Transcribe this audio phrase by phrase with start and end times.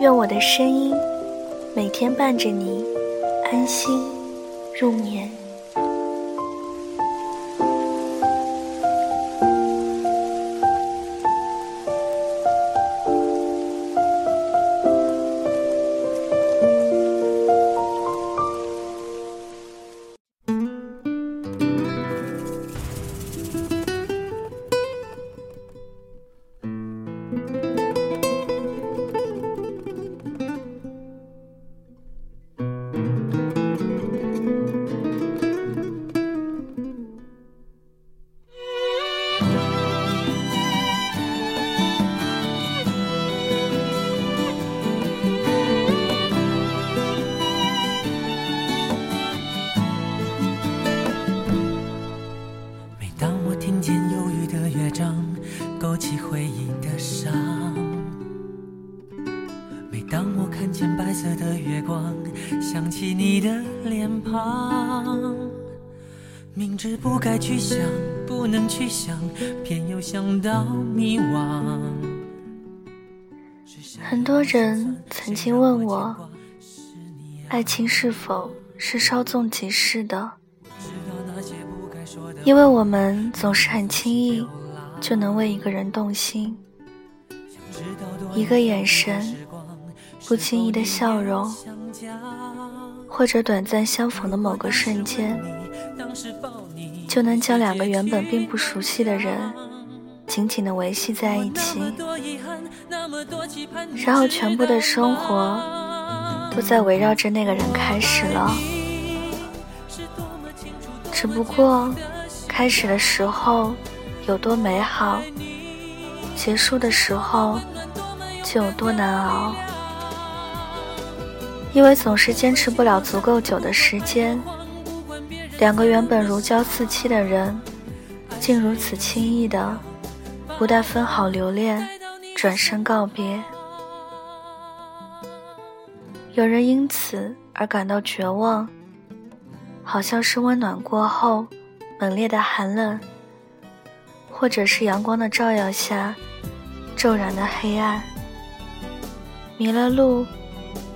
[0.00, 0.94] 愿我的声音
[1.76, 2.82] 每天伴着你
[3.52, 4.02] 安心
[4.80, 5.30] 入眠。
[66.54, 67.78] 明知不该去想，
[68.26, 69.18] 不能去想，
[69.64, 71.80] 偏又想到迷惘。
[74.02, 76.30] 很多人曾经问我，
[77.48, 80.30] 爱情是否是稍纵即逝的？
[82.44, 84.46] 因为我们总是很轻易
[85.00, 86.54] 就能为一个人动心，
[88.34, 89.36] 一个眼神，
[90.26, 91.52] 不经意的笑容。
[93.08, 95.38] 或者短暂相逢的某个瞬间，
[97.08, 99.36] 就能将两个原本并不熟悉的人
[100.26, 101.80] 紧紧地维系在一起，
[104.06, 105.60] 然后全部的生活
[106.54, 108.56] 都在围绕着那个人开始了。
[111.12, 111.92] 只不过，
[112.46, 113.74] 开始的时候
[114.26, 115.20] 有多美好，
[116.42, 117.60] 结束的时候
[118.42, 119.54] 就有多难熬。
[121.74, 124.40] 因为总是坚持不了足够久的时间，
[125.58, 127.60] 两个原本如胶似漆的人，
[128.40, 129.76] 竟如此轻易的，
[130.58, 131.86] 不带分好留恋，
[132.34, 133.38] 转身告别。
[136.32, 138.66] 有人因此而感到绝望，
[139.84, 141.46] 好像是温暖过后
[142.00, 142.98] 猛烈的寒冷，
[144.30, 146.16] 或者是阳光的照耀下
[147.00, 148.02] 骤然的黑暗，
[149.56, 150.26] 迷了路。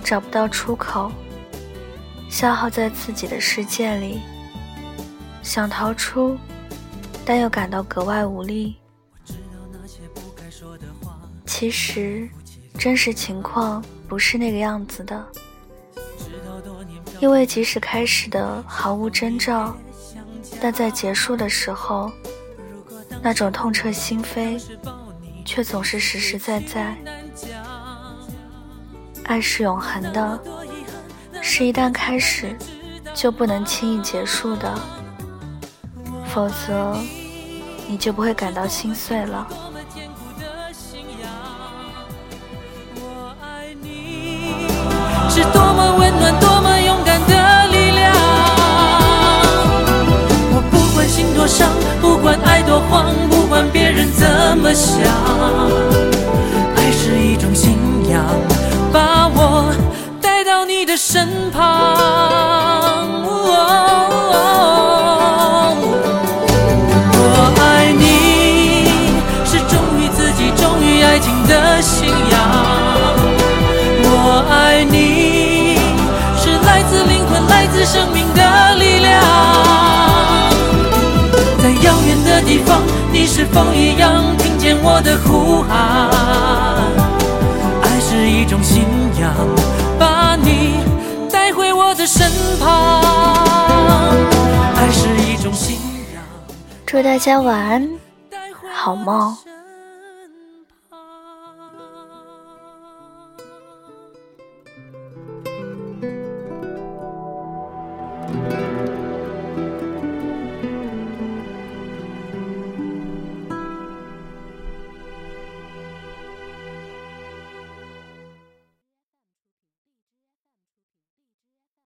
[0.03, 1.11] 找不到出口，
[2.29, 4.21] 消耗在自己的世界里，
[5.41, 6.37] 想逃出，
[7.25, 8.75] 但又感到格外无力。
[11.47, 12.29] 其实，
[12.77, 15.25] 真实情况不是那个样子的，
[17.19, 19.75] 因为即使开始的毫无征兆，
[20.61, 22.11] 但在结束的时候，
[23.23, 24.61] 那种痛彻心扉，
[25.45, 26.97] 却总是实实在在。
[29.23, 30.39] 爱是永恒的，
[31.41, 32.57] 是一旦开始
[33.13, 34.73] 就不能轻易结束的，
[36.27, 36.97] 否则
[37.87, 39.47] 你就不会感到心碎了。
[45.29, 48.13] 是多么温暖，多么勇敢的力量。
[50.51, 51.69] 我不管心多伤，
[52.01, 53.13] 不管爱多慌，
[53.55, 54.27] 管别人怎
[54.57, 54.99] 么想，
[56.75, 57.77] 爱是一种信
[58.09, 58.21] 仰。
[58.91, 59.73] 把我
[60.21, 61.63] 带到你的身旁，
[67.15, 68.89] 我爱你
[69.45, 72.37] 是忠于自己、忠于爱情的信仰，
[74.03, 75.79] 我爱你
[76.37, 79.23] 是来自灵魂、来自生命的力量。
[81.63, 82.81] 在遥远的地方，
[83.17, 86.09] 你是否一样听见我的呼喊？
[87.81, 88.83] 爱是一种信
[89.21, 89.33] 仰，
[89.97, 90.81] 把你
[91.31, 92.29] 带回我的身
[92.59, 93.01] 旁。
[94.75, 95.77] 爱是一种信
[96.13, 96.21] 仰。
[96.85, 97.89] 祝大家晚安，
[98.73, 99.33] 好梦。